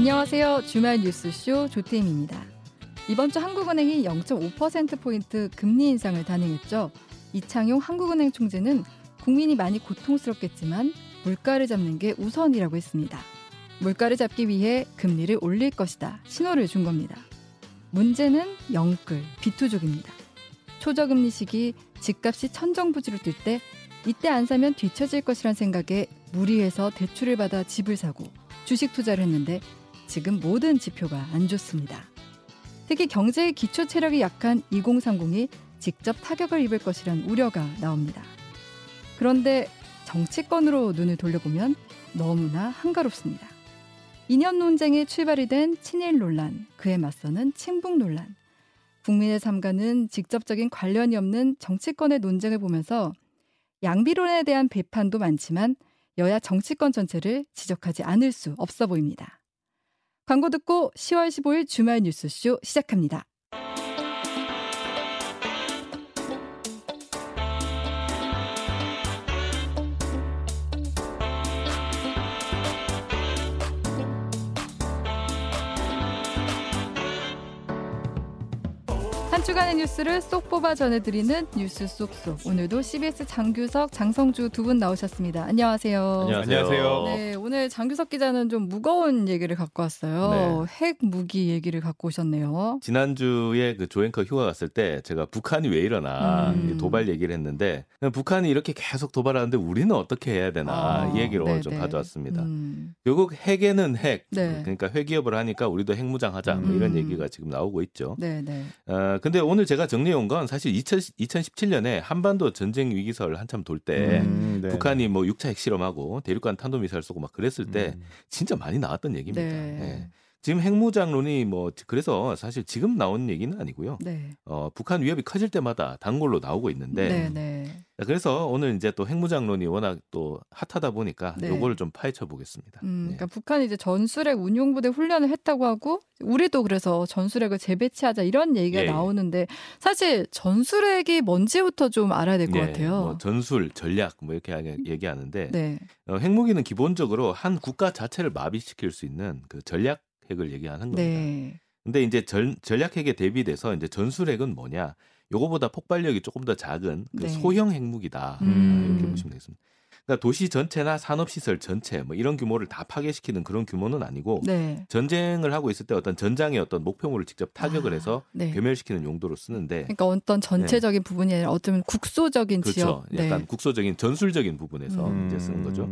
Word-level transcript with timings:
안녕하세요. 0.00 0.62
주말 0.66 1.02
뉴스쇼 1.02 1.68
조태임입니다. 1.68 2.42
이번 3.06 3.30
주 3.30 3.38
한국은행이 3.38 4.02
0.5%포인트 4.04 5.50
금리 5.54 5.90
인상을 5.90 6.24
단행했죠. 6.24 6.90
이창용 7.34 7.80
한국은행 7.80 8.32
총재는 8.32 8.82
국민이 9.22 9.56
많이 9.56 9.78
고통스럽겠지만 9.78 10.94
물가를 11.24 11.66
잡는 11.66 11.98
게 11.98 12.14
우선이라고 12.16 12.78
했습니다. 12.78 13.20
물가를 13.80 14.16
잡기 14.16 14.48
위해 14.48 14.86
금리를 14.96 15.36
올릴 15.42 15.68
것이다. 15.68 16.20
신호를 16.24 16.66
준 16.66 16.82
겁니다. 16.82 17.16
문제는 17.90 18.56
영끌, 18.72 19.22
비투족입니다. 19.42 20.10
초저금리 20.78 21.28
시기 21.28 21.74
집값이 22.00 22.54
천정부지로 22.54 23.18
뛸 23.18 23.34
때 23.44 23.60
이때 24.06 24.30
안 24.30 24.46
사면 24.46 24.72
뒤처질 24.72 25.20
것이란 25.20 25.52
생각에 25.52 26.06
무리해서 26.32 26.88
대출을 26.88 27.36
받아 27.36 27.62
집을 27.62 27.98
사고 27.98 28.24
주식 28.64 28.94
투자를 28.94 29.24
했는데 29.24 29.60
지금 30.10 30.40
모든 30.40 30.76
지표가 30.76 31.16
안 31.32 31.46
좋습니다. 31.46 32.02
특히 32.88 33.06
경제의 33.06 33.52
기초 33.52 33.86
체력이 33.86 34.20
약한 34.20 34.60
2030이 34.72 35.48
직접 35.78 36.16
타격을 36.20 36.60
입을 36.62 36.80
것이란 36.80 37.22
우려가 37.28 37.64
나옵니다. 37.80 38.20
그런데 39.20 39.68
정치권으로 40.06 40.94
눈을 40.94 41.16
돌려보면 41.16 41.76
너무나 42.14 42.70
한가롭습니다. 42.70 43.46
이념 44.26 44.58
논쟁에 44.58 45.04
출발이 45.04 45.46
된 45.46 45.76
친일 45.80 46.18
논란, 46.18 46.66
그에 46.76 46.98
맞서는 46.98 47.52
친북 47.54 47.96
논란. 47.96 48.34
국민의 49.04 49.38
삶과는 49.38 50.08
직접적인 50.08 50.70
관련이 50.70 51.14
없는 51.14 51.54
정치권의 51.60 52.18
논쟁을 52.18 52.58
보면서 52.58 53.12
양비론에 53.84 54.42
대한 54.42 54.68
비판도 54.68 55.20
많지만 55.20 55.76
여야 56.18 56.40
정치권 56.40 56.90
전체를 56.90 57.44
지적하지 57.54 58.02
않을 58.02 58.32
수 58.32 58.56
없어 58.58 58.88
보입니다. 58.88 59.39
광고 60.30 60.48
듣고 60.48 60.92
10월 60.94 61.26
15일 61.26 61.66
주말 61.66 61.98
뉴스쇼 62.04 62.60
시작합니다. 62.62 63.24
한 79.40 79.44
주간의 79.46 79.76
뉴스를 79.76 80.20
쏙 80.20 80.50
뽑아 80.50 80.74
전해드리는 80.74 81.46
뉴스 81.56 81.86
쏙쏙. 81.86 82.40
오늘도 82.44 82.82
CBS 82.82 83.24
장규석, 83.24 83.90
장성주 83.90 84.50
두 84.50 84.64
분 84.64 84.76
나오셨습니다. 84.76 85.44
안녕하세요. 85.44 86.28
안녕하세요. 86.42 87.02
네, 87.06 87.34
오늘 87.36 87.70
장규석 87.70 88.10
기자는 88.10 88.50
좀 88.50 88.68
무거운 88.68 89.28
얘기를 89.28 89.56
갖고 89.56 89.80
왔어요. 89.80 90.66
네. 90.66 90.86
핵 90.86 90.98
무기 91.00 91.48
얘기를 91.48 91.80
갖고 91.80 92.08
오셨네요. 92.08 92.80
지난주에 92.82 93.76
그 93.76 93.86
조앵커 93.88 94.24
휴가 94.24 94.44
갔을 94.44 94.68
때 94.68 95.00
제가 95.04 95.24
북한이 95.24 95.68
왜 95.68 95.78
이러나 95.78 96.50
음. 96.50 96.76
도발 96.78 97.08
얘기를 97.08 97.34
했는데 97.34 97.86
북한이 98.12 98.50
이렇게 98.50 98.74
계속 98.76 99.10
도발하는데 99.10 99.56
우리는 99.56 99.90
어떻게 99.96 100.32
해야 100.32 100.52
되나 100.52 100.70
아, 100.72 101.12
이 101.14 101.18
얘기로 101.18 101.46
네, 101.46 101.60
좀 101.62 101.72
네. 101.72 101.78
가져왔습니다. 101.78 102.42
음, 102.42 102.92
결국 103.04 103.32
핵에는 103.32 103.96
핵, 103.96 104.26
네. 104.32 104.60
그러니까 104.64 104.90
회기업을 104.90 105.34
하니까 105.34 105.66
우리도 105.66 105.94
핵무장하자 105.94 106.56
뭐 106.56 106.74
이런 106.76 106.90
음. 106.90 106.96
얘기가 106.98 107.28
지금 107.28 107.48
나오고 107.48 107.80
있죠. 107.84 108.16
네, 108.18 108.42
네. 108.42 108.64
어, 108.86 109.16
근데 109.30 109.38
오늘 109.40 109.64
제가 109.64 109.86
정리해 109.86 110.14
온 110.14 110.26
건 110.28 110.46
사실 110.46 110.74
2000, 110.74 110.98
2017년에 110.98 112.00
한반도 112.02 112.52
전쟁 112.52 112.90
위기설 112.90 113.36
한참 113.36 113.64
돌때 113.64 114.20
음, 114.20 114.60
네. 114.62 114.68
북한이 114.68 115.08
뭐 115.08 115.22
6차 115.22 115.48
핵실험하고 115.48 116.20
대륙간 116.20 116.56
탄도미사일 116.56 117.02
쏘고 117.02 117.20
막 117.20 117.32
그랬을 117.32 117.66
때 117.70 117.94
음. 117.96 118.02
진짜 118.28 118.56
많이 118.56 118.78
나왔던 118.78 119.16
얘기입니다. 119.16 119.40
네. 119.40 119.78
예. 119.80 120.10
지금 120.42 120.60
핵무장론이 120.60 121.44
뭐 121.44 121.70
그래서 121.86 122.34
사실 122.34 122.64
지금 122.64 122.96
나온 122.96 123.28
얘기는 123.28 123.60
아니고요. 123.60 123.98
네. 124.00 124.30
어, 124.46 124.70
북한 124.74 125.02
위협이 125.02 125.22
커질 125.22 125.48
때마다 125.50 125.96
단골로 126.00 126.38
나오고 126.40 126.70
있는데 126.70 127.08
네, 127.08 127.28
네. 127.28 127.84
그래서 128.06 128.46
오늘 128.46 128.74
이제 128.74 128.90
또 128.90 129.06
핵무장론이 129.06 129.66
워낙 129.66 129.98
또 130.10 130.40
핫하다 130.50 130.92
보니까 130.92 131.36
네. 131.38 131.48
요거를 131.48 131.76
좀 131.76 131.90
파헤쳐 131.90 132.26
보겠습니다. 132.26 132.80
음, 132.82 133.08
네. 133.10 133.16
그러니까 133.16 133.26
북한이 133.26 133.64
이제 133.64 133.76
전술핵 133.76 134.38
운용부대 134.38 134.88
훈련을 134.88 135.28
했다고 135.28 135.66
하고 135.66 136.00
우리도 136.22 136.62
그래서 136.62 137.06
전술핵을 137.06 137.58
재배치하자 137.58 138.22
이런 138.22 138.56
얘기가 138.56 138.80
예, 138.80 138.86
예. 138.86 138.90
나오는데 138.90 139.46
사실 139.78 140.26
전술핵이 140.30 141.20
뭔지부터 141.22 141.88
좀 141.88 142.12
알아야 142.12 142.38
될것 142.38 142.56
예, 142.56 142.66
같아요. 142.66 142.90
뭐 142.90 143.18
전술, 143.18 143.70
전략 143.70 144.16
뭐 144.22 144.34
이렇게 144.34 144.52
얘기하는데 144.86 145.50
네. 145.50 145.78
어, 146.08 146.16
핵무기는 146.16 146.62
기본적으로 146.62 147.32
한 147.32 147.58
국가 147.58 147.92
자체를 147.92 148.30
마비시킬 148.30 148.92
수 148.92 149.06
있는 149.06 149.42
그 149.48 149.62
전략 149.62 150.02
핵을 150.30 150.52
얘기하는 150.52 150.92
겁니다. 150.92 151.02
네. 151.02 151.60
근데 151.84 152.02
이제 152.02 152.24
전, 152.24 152.56
전략 152.62 152.96
핵에 152.96 153.14
대비돼서 153.14 153.74
이제 153.74 153.88
전술핵은 153.88 154.54
뭐냐? 154.54 154.94
요거보다 155.32 155.68
폭발력이 155.68 156.22
조금 156.22 156.44
더 156.44 156.54
작은 156.54 157.06
그 157.16 157.22
네. 157.22 157.28
소형 157.28 157.72
핵무기다. 157.72 158.38
음. 158.42 158.96
이렇게 158.98 159.10
보시면 159.10 159.30
되겠습니다. 159.30 159.60
그러니까 160.06 160.22
도시 160.22 160.48
전체나 160.48 160.98
산업 160.98 161.30
시설 161.30 161.58
전체 161.58 162.02
뭐 162.02 162.16
이런 162.16 162.36
규모를 162.36 162.66
다 162.66 162.84
파괴시키는 162.84 163.44
그런 163.44 163.64
규모는 163.64 164.02
아니고 164.02 164.42
네. 164.44 164.84
전쟁을 164.88 165.52
하고 165.52 165.70
있을 165.70 165.86
때 165.86 165.94
어떤 165.94 166.16
전장의 166.16 166.58
어떤 166.58 166.82
목표물을 166.82 167.26
직접 167.26 167.50
타격을 167.54 167.92
아, 167.92 167.94
해서 167.94 168.22
네. 168.32 168.50
괴멸시키는 168.50 169.04
용도로 169.04 169.36
쓰는데 169.36 169.82
그러니까 169.82 170.06
어떤 170.06 170.40
전체적인 170.40 171.02
부분이 171.04 171.32
아니라 171.34 171.50
어쩌면 171.50 171.82
국소적인 171.84 172.60
그렇죠. 172.60 172.74
지역. 172.80 173.04
약간 173.14 173.40
네. 173.40 173.46
국소적인 173.46 173.96
전술적인 173.96 174.56
부분에서 174.56 175.06
음. 175.06 175.26
이제 175.28 175.38
쓰는 175.38 175.62
거죠. 175.62 175.88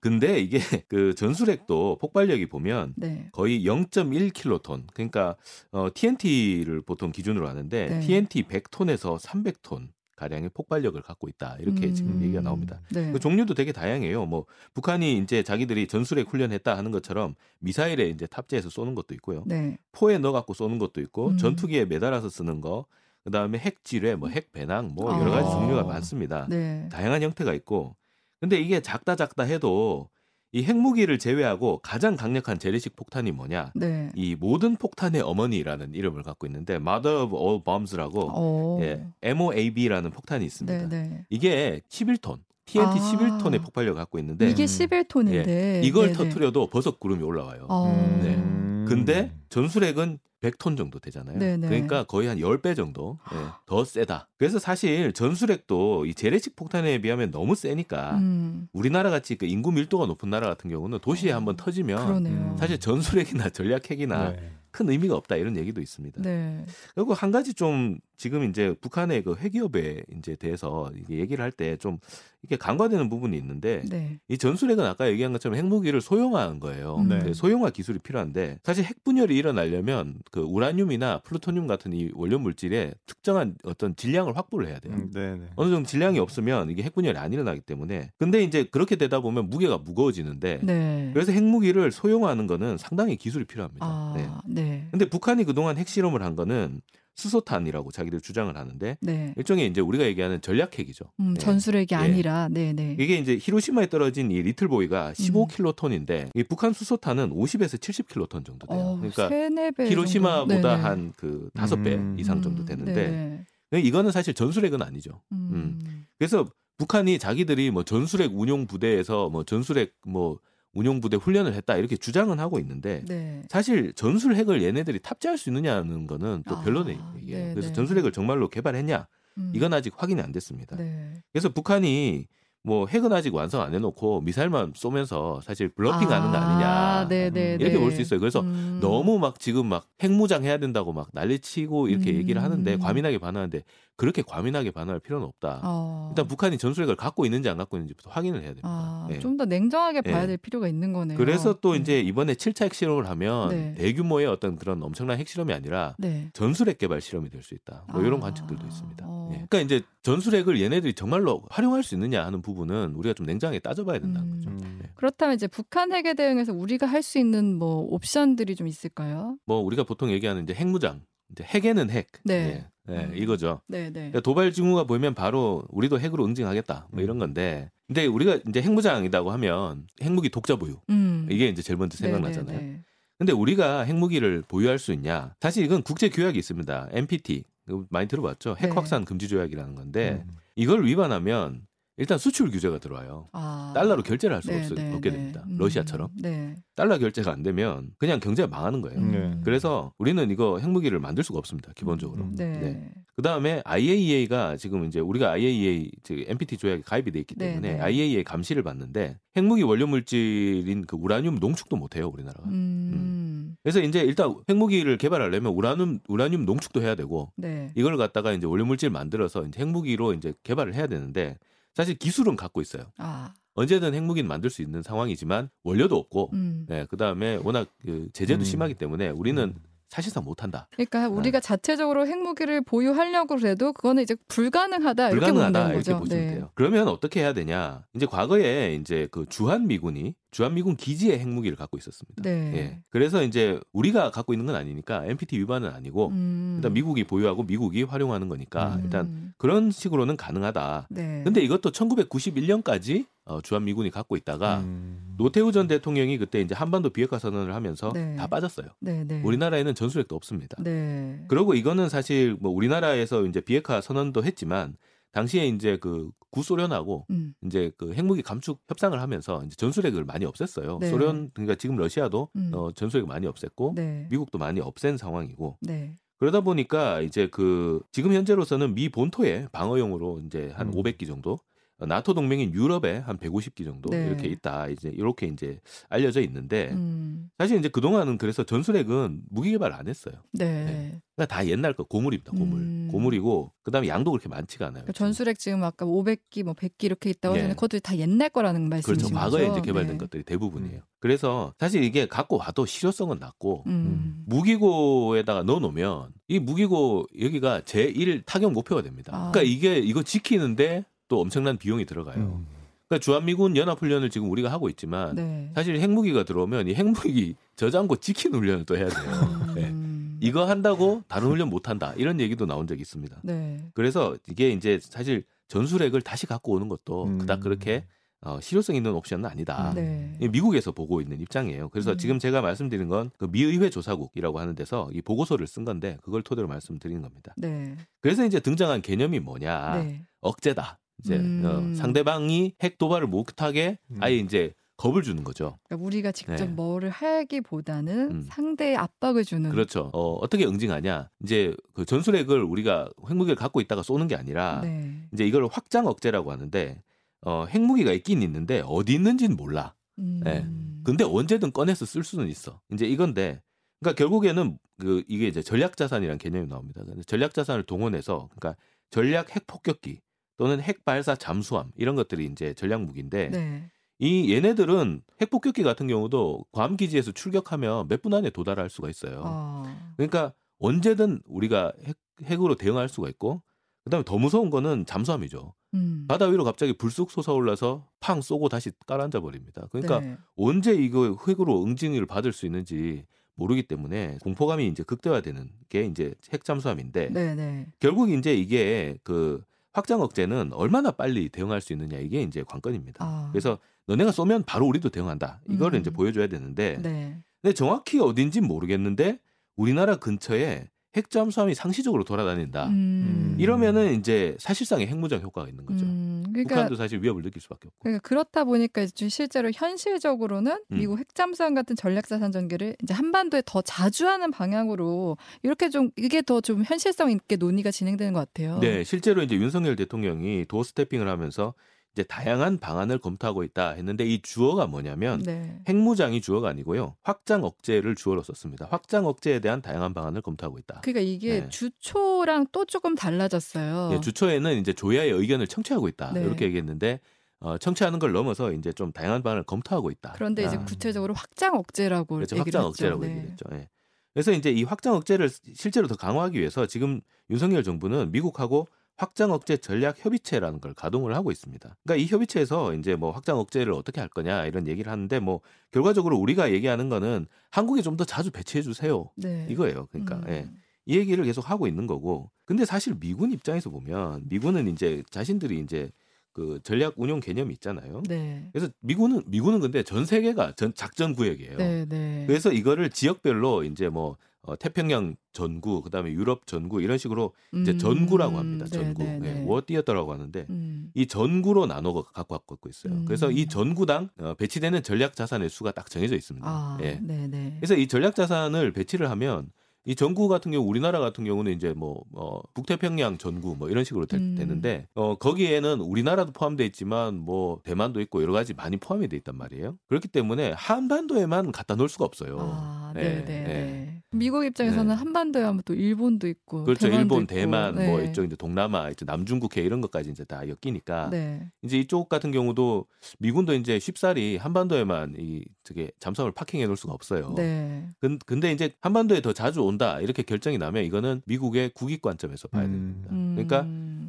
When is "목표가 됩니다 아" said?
308.52-309.30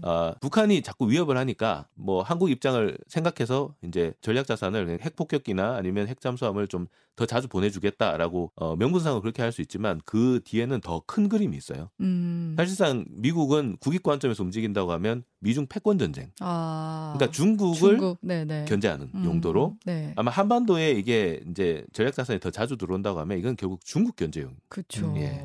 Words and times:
아, 0.04 0.34
북한이 0.42 0.82
자꾸 0.82 1.10
위협을 1.10 1.38
하니까 1.38 1.88
뭐 1.96 2.22
한국 2.24 2.50
입장을 2.52 2.98
생각해서 3.08 3.76
이제 3.84 4.14
전략 4.22 4.48
자산을 4.48 4.86
그냥 4.86 5.00
핵 5.02 5.16
폭격기나 5.16 5.76
아니면 5.76 6.08
핵 6.08 6.20
잠수함을 6.22 6.68
좀 6.68 6.88
더 7.16 7.26
자주 7.26 7.48
보내주겠다라고 7.48 8.52
어, 8.56 8.76
명분상으로 8.76 9.22
그렇게 9.22 9.42
할 9.42 9.52
수 9.52 9.62
있지만 9.62 10.00
그 10.06 10.40
뒤에는 10.46 10.80
더 10.80 11.02
큰 11.06 11.28
그림이 11.28 11.58
있어요. 11.58 11.90
음. 12.00 12.54
사실상 12.56 13.04
미국은 13.10 13.76
국익 13.82 14.02
관점에서 14.02 14.44
움직인다고 14.44 14.94
하면 14.94 15.26
미중 15.40 15.66
패권 15.68 15.98
전쟁. 16.00 16.32
아. 16.40 17.14
그러니까 17.18 17.36
중국을 17.36 17.98
중국. 17.98 18.18
네, 18.22 18.46
네. 18.46 18.64
견제하는 18.66 19.10
음. 19.14 19.26
용도로 19.26 19.76
네. 19.86 20.14
아마 20.16 20.32
한반도에 20.32 20.92
이게 20.92 21.42
이제 21.50 21.84
전략 21.92 22.14
자산이 22.14 22.40
더 22.40 22.50
자주 22.50 22.78
들어온다고 22.78 23.20
하면 23.20 23.40
이건 23.40 23.58
결국 23.58 23.84
중국 23.84 24.16
견제용. 24.16 24.56
그렇죠. 24.70 25.14
예. 25.18 25.44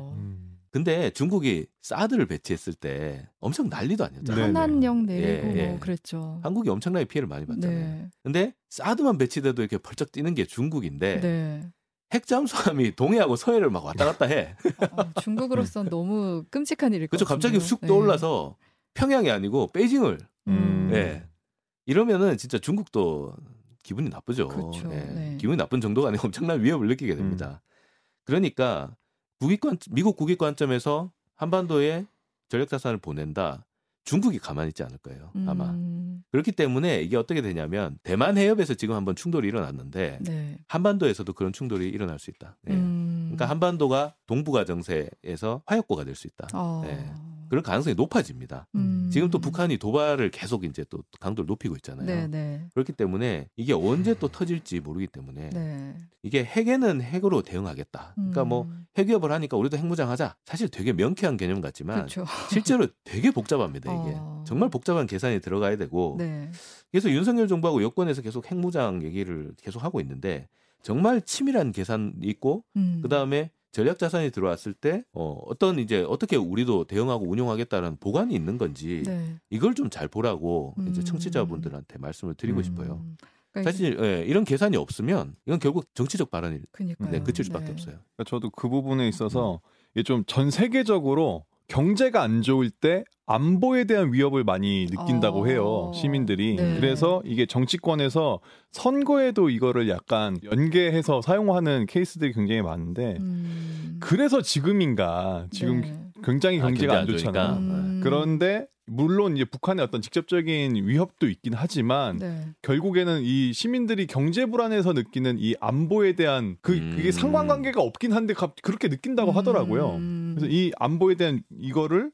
음. 0.77 0.83
근데 0.83 1.09
중국이 1.11 1.65
사드를 1.81 2.27
배치했을 2.27 2.73
때 2.73 3.27
엄청 3.39 3.69
난리도 3.69 4.05
아니었잖아요. 4.05 4.47
네. 4.47 4.53
한한령 4.53 5.05
내리고 5.05 5.47
예, 5.47 5.57
예. 5.57 5.67
뭐 5.67 5.79
그랬죠. 5.79 6.39
한국이 6.43 6.69
엄청나게 6.69 7.05
피해를 7.05 7.27
많이 7.27 7.45
봤잖아요. 7.45 7.79
네. 7.79 8.09
근데 8.23 8.53
사드만 8.69 9.17
배치돼도 9.17 9.61
이렇게 9.61 9.77
벌쩍 9.77 10.11
뛰는 10.11 10.33
게 10.35 10.45
중국인데 10.45 11.19
네. 11.21 11.69
핵잠수함이 12.13 12.95
동해하고 12.95 13.35
서해를 13.35 13.69
막 13.69 13.83
왔다 13.83 14.05
갔다 14.05 14.25
해. 14.25 14.55
어, 14.91 15.13
중국으로선 15.21 15.89
너무 15.89 16.45
끔찍한 16.51 16.93
일일 16.93 17.07
것 17.07 17.17
그렇죠. 17.17 17.25
갑자기. 17.25 17.59
쑥 17.59 17.81
네. 17.81 17.87
떠올라서 17.87 18.55
평양이 18.93 19.29
아니고 19.29 19.71
베이징을 19.71 20.17
음. 20.47 20.89
예. 20.93 21.23
이러면은 21.85 22.37
진짜 22.37 22.59
중국도 22.59 23.33
기분이 23.83 24.09
나쁘죠. 24.09 24.47
그렇죠. 24.47 24.89
예. 24.93 24.99
네. 24.99 25.37
기분이 25.37 25.57
나쁜 25.57 25.81
정도가 25.81 26.09
아니고 26.09 26.27
엄청난 26.27 26.63
위협을 26.63 26.87
느끼게 26.87 27.15
됩니다. 27.15 27.61
그러니까 28.25 28.95
국익관 29.39 29.77
미국 29.91 30.15
국익 30.17 30.37
관점에서 30.37 31.11
한반도에 31.35 32.05
전략 32.49 32.69
자산을 32.69 32.97
보낸다. 32.97 33.65
중국이 34.05 34.39
가만히 34.39 34.69
있지 34.69 34.83
않을 34.83 34.97
거예요. 34.99 35.31
아마. 35.47 35.69
음. 35.71 36.23
그렇기 36.31 36.53
때문에 36.53 37.01
이게 37.01 37.17
어떻게 37.17 37.41
되냐면 37.41 37.99
대만 38.03 38.37
해협에서 38.37 38.73
지금 38.73 38.95
한번 38.95 39.15
충돌이 39.15 39.47
일어났는데 39.49 40.19
네. 40.21 40.57
한반도에서도 40.69 41.31
그런 41.33 41.51
충돌이 41.51 41.89
일어날 41.89 42.17
수 42.17 42.29
있다. 42.29 42.55
예. 42.69 42.73
음. 42.73 43.33
그러니까 43.33 43.49
한반도가 43.49 44.15
동북아 44.25 44.63
정세에서 44.63 45.61
화약고가 45.65 46.05
될 46.05 46.15
수 46.15 46.25
있다. 46.27 46.47
어. 46.53 46.83
네. 46.85 47.11
그럴 47.49 47.63
가능성이 47.63 47.95
높아집니다. 47.95 48.67
음. 48.75 49.09
지금 49.11 49.29
또 49.29 49.39
북한이 49.39 49.77
도발을 49.77 50.31
계속 50.31 50.63
이제 50.63 50.85
또 50.89 51.03
강도를 51.19 51.47
높이고 51.47 51.75
있잖아요. 51.77 52.05
네, 52.05 52.27
네. 52.27 52.67
그렇기 52.73 52.93
때문에 52.93 53.47
이게 53.55 53.73
언제 53.73 54.13
또 54.13 54.27
터질지 54.27 54.79
모르기 54.81 55.07
때문에 55.07 55.49
네. 55.49 55.95
이게 56.23 56.43
핵에는 56.43 57.01
핵으로 57.01 57.41
대응하겠다. 57.41 58.13
그러니까 58.15 58.45
뭐 58.45 58.63
음. 58.63 58.85
핵위협을 58.97 59.31
하니까 59.31 59.57
우리도 59.57 59.77
핵무장하자. 59.77 60.35
사실 60.45 60.69
되게 60.69 60.93
명쾌한 60.93 61.37
개념 61.37 61.61
같지만 61.61 62.07
그렇죠. 62.07 62.25
실제로 62.51 62.87
되게 63.03 63.31
복잡합니다 63.31 63.91
이게. 63.91 64.15
어. 64.17 64.43
정말 64.45 64.69
복잡한 64.69 65.07
계산이 65.07 65.41
들어가야 65.41 65.77
되고 65.77 66.15
네. 66.17 66.51
그래서 66.91 67.09
윤석열 67.09 67.47
정부하고 67.47 67.83
여권에서 67.83 68.21
계속 68.21 68.49
핵무장 68.51 69.03
얘기를 69.03 69.53
계속 69.57 69.83
하고 69.83 69.99
있는데 70.01 70.47
정말 70.83 71.21
치밀한 71.21 71.71
계산이 71.71 72.13
있고 72.23 72.63
음. 72.75 72.99
그 73.01 73.09
다음에 73.09 73.51
전략 73.71 73.99
자산이 73.99 74.31
들어왔을 74.31 74.73
때 74.73 75.03
어, 75.13 75.39
어떤 75.45 75.79
이제 75.79 76.03
어떻게 76.07 76.35
우리도 76.35 76.85
대응하고 76.85 77.25
운용하겠다는 77.29 77.97
보관이 77.97 78.33
있는 78.33 78.57
건지 78.57 79.03
네. 79.05 79.35
이걸 79.49 79.73
좀 79.73 79.89
잘 79.89 80.07
보라고 80.07 80.75
이제 80.89 81.01
음. 81.01 81.05
청취자분들한테 81.05 81.97
말씀을 81.97 82.33
드리고 82.35 82.59
음. 82.59 82.63
싶어요. 82.63 83.05
그러니까 83.51 83.71
사실 83.71 83.97
예, 83.99 84.23
이런 84.27 84.43
계산이 84.43 84.77
없으면 84.77 85.35
이건 85.45 85.59
결국 85.59 85.85
정치적 85.95 86.29
발언이 86.29 86.59
그니까요. 86.71 87.09
네, 87.09 87.19
그칠 87.21 87.45
수밖에 87.45 87.65
네. 87.65 87.71
없어요. 87.71 87.95
그러니까 87.95 88.23
저도 88.25 88.49
그 88.51 88.69
부분에 88.69 89.07
있어서 89.07 89.61
이게 89.95 90.03
좀전 90.03 90.51
세계적으로 90.51 91.45
경제가 91.67 92.21
안 92.21 92.41
좋을 92.41 92.69
때 92.69 93.03
안보에 93.25 93.83
대한 93.83 94.13
위협을 94.13 94.43
많이 94.45 94.85
느낀다고 94.89 95.41
어. 95.41 95.45
해요 95.47 95.91
시민들이 95.93 96.55
네. 96.55 96.75
그래서 96.79 97.21
이게 97.25 97.45
정치권에서 97.45 98.39
선거에도 98.71 99.49
이거를 99.49 99.89
약간 99.89 100.37
연계해서 100.43 101.21
사용하는 101.21 101.85
케이스들이 101.87 102.31
굉장히 102.33 102.61
많은데 102.61 103.17
음. 103.19 103.97
그래서 103.99 104.41
지금인가 104.41 105.47
지금 105.51 105.81
네. 105.81 105.99
굉장히 106.23 106.59
아, 106.59 106.63
경제가 106.63 106.93
경제 106.93 106.97
안안 106.97 107.07
좋잖아. 107.17 107.53
음. 107.57 107.99
그런데 108.01 108.65
물론 108.89 109.35
이제 109.35 109.43
북한의 109.43 109.83
어떤 109.83 110.01
직접적인 110.01 110.75
위협도 110.87 111.27
있긴 111.27 111.51
하지만 111.53 112.17
네. 112.19 112.45
결국에는 112.61 113.19
이 113.21 113.51
시민들이 113.51 114.07
경제 114.07 114.45
불안에서 114.45 114.93
느끼는 114.93 115.35
이 115.39 115.55
안보에 115.59 116.13
대한 116.13 116.55
그 116.61 116.71
음. 116.73 116.93
그게 116.95 117.11
상관관계가 117.11 117.81
없긴 117.81 118.13
한데 118.13 118.33
갑- 118.33 118.55
그렇게 118.61 118.87
느낀다고 118.87 119.31
하더라고요. 119.33 119.97
음. 120.37 120.39
그래서 120.39 120.53
이 120.53 120.71
안보에 120.77 121.15
대한 121.15 121.41
이거를 121.59 122.11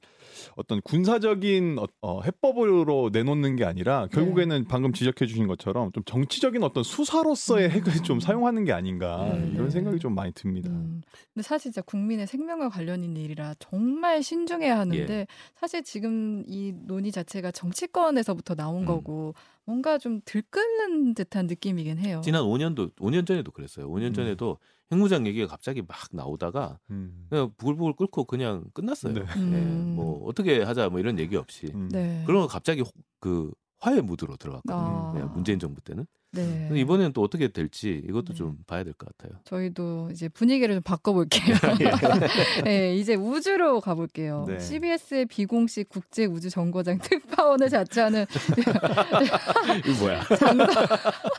어떤 0.55 0.81
군사적인 0.81 1.77
어, 1.79 1.85
어, 2.01 2.21
해법으로 2.21 3.09
내놓는 3.11 3.55
게 3.55 3.65
아니라 3.65 4.07
결국에는 4.11 4.65
방금 4.67 4.93
지적해 4.93 5.25
주신 5.25 5.47
것처럼 5.47 5.91
좀 5.91 6.03
정치적인 6.03 6.63
어떤 6.63 6.83
수사로서의 6.83 7.67
음. 7.67 7.71
핵을 7.71 7.93
좀 8.03 8.19
사용하는 8.19 8.63
게 8.65 8.73
아닌가 8.73 9.29
네, 9.33 9.51
이런 9.53 9.65
네. 9.65 9.69
생각이 9.69 9.99
좀 9.99 10.15
많이 10.15 10.31
듭니다. 10.33 10.69
음. 10.69 11.01
근데 11.33 11.43
사실 11.43 11.71
진짜 11.71 11.81
국민의 11.81 12.27
생명과 12.27 12.69
관련인 12.69 13.15
일이라 13.15 13.55
정말 13.59 14.21
신중해야 14.21 14.77
하는데 14.77 15.13
예. 15.13 15.27
사실 15.55 15.83
지금 15.83 16.43
이 16.47 16.73
논의 16.75 17.11
자체가 17.11 17.51
정치권에서부터 17.51 18.55
나온 18.55 18.81
음. 18.81 18.85
거고 18.85 19.33
뭔가 19.65 19.97
좀 19.97 20.21
들끓는 20.25 21.13
듯한 21.13 21.47
느낌이긴 21.47 21.99
해요. 21.99 22.21
지난 22.23 22.43
5년도 22.43 22.95
5년 22.97 23.25
전에도 23.25 23.51
그랬어요. 23.51 23.89
5년 23.89 24.07
음. 24.07 24.13
전에도 24.13 24.57
핵무장 24.93 25.25
얘기가 25.27 25.47
갑자기 25.47 25.81
막 25.81 25.97
나오다가 26.11 26.79
음. 26.91 27.25
그냥 27.29 27.51
부글부글 27.57 27.95
끓고 27.95 28.25
그냥 28.25 28.63
끝났어요. 28.73 29.13
네. 29.13 29.21
예, 29.21 29.39
음. 29.39 29.93
뭐 29.95 30.25
어떻게 30.27 30.61
하자 30.63 30.89
뭐 30.89 30.99
이런 30.99 31.19
얘기 31.19 31.35
없이 31.35 31.71
음. 31.73 31.89
네. 31.91 32.23
그러고 32.25 32.47
갑자기 32.47 32.81
혹- 32.81 32.93
그 33.19 33.51
화해 33.79 33.99
무드로 34.01 34.37
들어갔거든요. 34.37 34.77
아. 34.77 35.13
네, 35.15 35.23
문재인 35.33 35.59
정부 35.59 35.81
때는. 35.81 36.05
네. 36.33 36.69
이번에는 36.73 37.13
또 37.13 37.21
어떻게 37.21 37.47
될지 37.47 38.01
이것도 38.07 38.29
네. 38.29 38.33
좀 38.33 38.57
봐야 38.65 38.83
될 38.83 38.93
것 38.93 39.07
같아요. 39.17 39.39
저희도 39.45 40.09
이제 40.11 40.27
분위기를 40.29 40.75
좀 40.75 40.81
바꿔볼게요. 40.83 41.55
네, 42.65 42.95
이제 42.95 43.15
우주로 43.15 43.79
가볼게요. 43.81 44.45
네. 44.47 44.59
CBS의 44.59 45.25
비공식 45.27 45.89
국제 45.89 46.25
우주 46.25 46.49
정거장 46.49 46.97
특파원을 47.03 47.69
자처하는 47.69 48.25
이거 49.85 49.99
뭐야? 50.03 50.23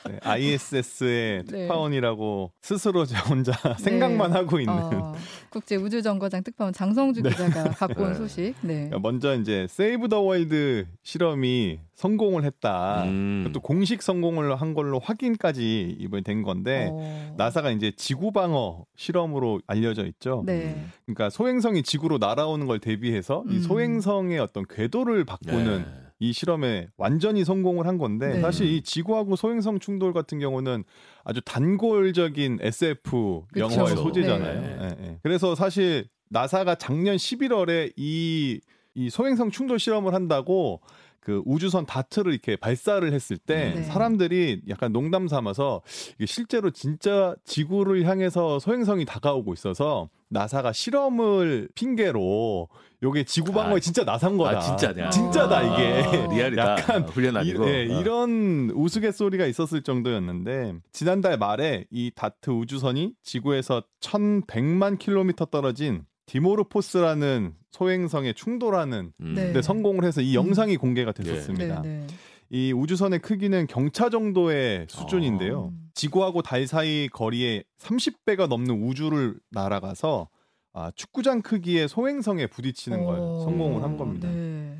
네, 0.08 0.18
ISS의 0.22 1.44
네. 1.44 1.44
특파원이라고 1.44 2.52
스스로 2.62 3.04
제 3.04 3.16
혼자 3.18 3.52
생각만 3.78 4.32
하고 4.32 4.60
있는. 4.60 4.74
어, 4.74 5.14
국제 5.50 5.76
우주 5.76 6.02
정거장 6.02 6.42
특파원 6.42 6.72
장성주 6.72 7.22
기자가 7.22 7.64
갖고 7.70 8.02
온 8.02 8.08
네. 8.10 8.14
소식. 8.14 8.54
네. 8.60 8.74
그러니까 8.88 8.98
먼저 9.00 9.34
이제 9.36 9.66
save 9.70 10.08
the 10.08 10.20
world 10.20 10.86
실험이 11.02 11.80
성공을 11.94 12.44
했다. 12.44 13.04
음. 13.04 13.50
또 13.52 13.60
공식 13.60 14.02
성공을 14.02 14.56
한 14.60 14.83
걸로 14.90 14.98
확인까지 14.98 15.96
이번에 15.98 16.22
된 16.22 16.42
건데 16.42 16.88
어, 16.90 17.34
나사가 17.36 17.70
이제 17.70 17.92
지구 17.96 18.32
방어 18.32 18.84
실험으로 18.96 19.60
알려져 19.66 20.04
있죠. 20.06 20.42
네. 20.46 20.84
그러니까 21.04 21.30
소행성이 21.30 21.82
지구로 21.82 22.18
날아오는 22.18 22.66
걸 22.66 22.78
대비해서 22.78 23.44
이 23.48 23.56
음. 23.56 23.62
소행성의 23.62 24.38
어떤 24.38 24.64
궤도를 24.68 25.24
바꾸는 25.24 25.78
네. 25.82 26.04
이 26.20 26.32
실험에 26.32 26.88
완전히 26.96 27.44
성공을 27.44 27.86
한 27.86 27.98
건데 27.98 28.34
네. 28.34 28.40
사실 28.40 28.66
이 28.66 28.82
지구하고 28.82 29.36
소행성 29.36 29.78
충돌 29.78 30.12
같은 30.12 30.38
경우는 30.38 30.84
아주 31.24 31.40
단골적인 31.44 32.58
SF 32.60 33.44
그쵸. 33.52 33.64
영화의 33.64 33.96
소재잖아요. 33.96 34.60
네. 34.60 34.78
예, 34.80 35.06
예. 35.06 35.18
그래서 35.22 35.54
사실 35.54 36.06
나사가 36.30 36.76
작년 36.76 37.16
11월에 37.16 37.92
이, 37.96 38.60
이 38.94 39.10
소행성 39.10 39.50
충돌 39.50 39.78
실험을 39.78 40.14
한다고 40.14 40.80
그 41.24 41.42
우주선 41.46 41.86
다트를 41.86 42.32
이렇게 42.32 42.54
발사를 42.54 43.10
했을 43.10 43.38
때 43.38 43.72
네. 43.74 43.82
사람들이 43.82 44.60
약간 44.68 44.92
농담 44.92 45.26
삼아서 45.26 45.80
이게 46.16 46.26
실제로 46.26 46.70
진짜 46.70 47.34
지구를 47.44 48.04
향해서 48.06 48.58
소행성이 48.58 49.06
다가오고 49.06 49.54
있어서 49.54 50.10
나사가 50.28 50.72
실험을 50.72 51.68
핑계로 51.74 52.68
요게 53.02 53.24
지구 53.24 53.52
방어에 53.52 53.76
아, 53.76 53.80
진짜 53.80 54.04
나선 54.04 54.36
거다. 54.36 54.58
아 54.58 54.60
진짜냐? 54.60 55.10
진짜다 55.10 55.62
이게. 55.62 56.02
아, 56.02 56.26
리얼이다. 56.26 56.70
약간 56.72 57.02
훈련 57.04 57.36
아니고. 57.36 57.64
이, 57.64 57.66
네, 57.66 57.94
어. 57.94 58.00
이런 58.00 58.70
우스갯소리가 58.74 59.46
있었을 59.46 59.82
정도였는데 59.82 60.74
지난달 60.92 61.38
말에 61.38 61.86
이 61.90 62.10
다트 62.14 62.50
우주선이 62.50 63.14
지구에서 63.22 63.82
1100만 64.00 64.98
킬로미터 64.98 65.46
떨어진 65.46 66.04
디모르포스라는 66.26 67.54
소행성에 67.70 68.32
충돌하는 68.32 69.12
음. 69.20 69.34
네. 69.34 69.52
데 69.52 69.62
성공을 69.62 70.04
해서 70.04 70.20
이 70.20 70.30
음. 70.36 70.46
영상이 70.46 70.76
공개가 70.76 71.12
네, 71.12 71.22
됐었습니다. 71.22 71.82
네. 71.82 72.06
이 72.50 72.72
우주선의 72.72 73.18
크기는 73.20 73.66
경차 73.66 74.10
정도의 74.10 74.86
수준인데요. 74.88 75.72
음. 75.72 75.90
지구하고 75.94 76.42
달 76.42 76.66
사이 76.66 77.08
거리에 77.08 77.64
30배가 77.78 78.48
넘는 78.48 78.82
우주를 78.82 79.38
날아가서 79.50 80.28
아, 80.72 80.90
축구장 80.94 81.40
크기의 81.40 81.88
소행성에 81.88 82.48
부딪히는 82.48 83.04
걸 83.04 83.18
어, 83.18 83.40
성공을 83.44 83.82
한 83.82 83.96
겁니다. 83.96 84.28
네. 84.28 84.76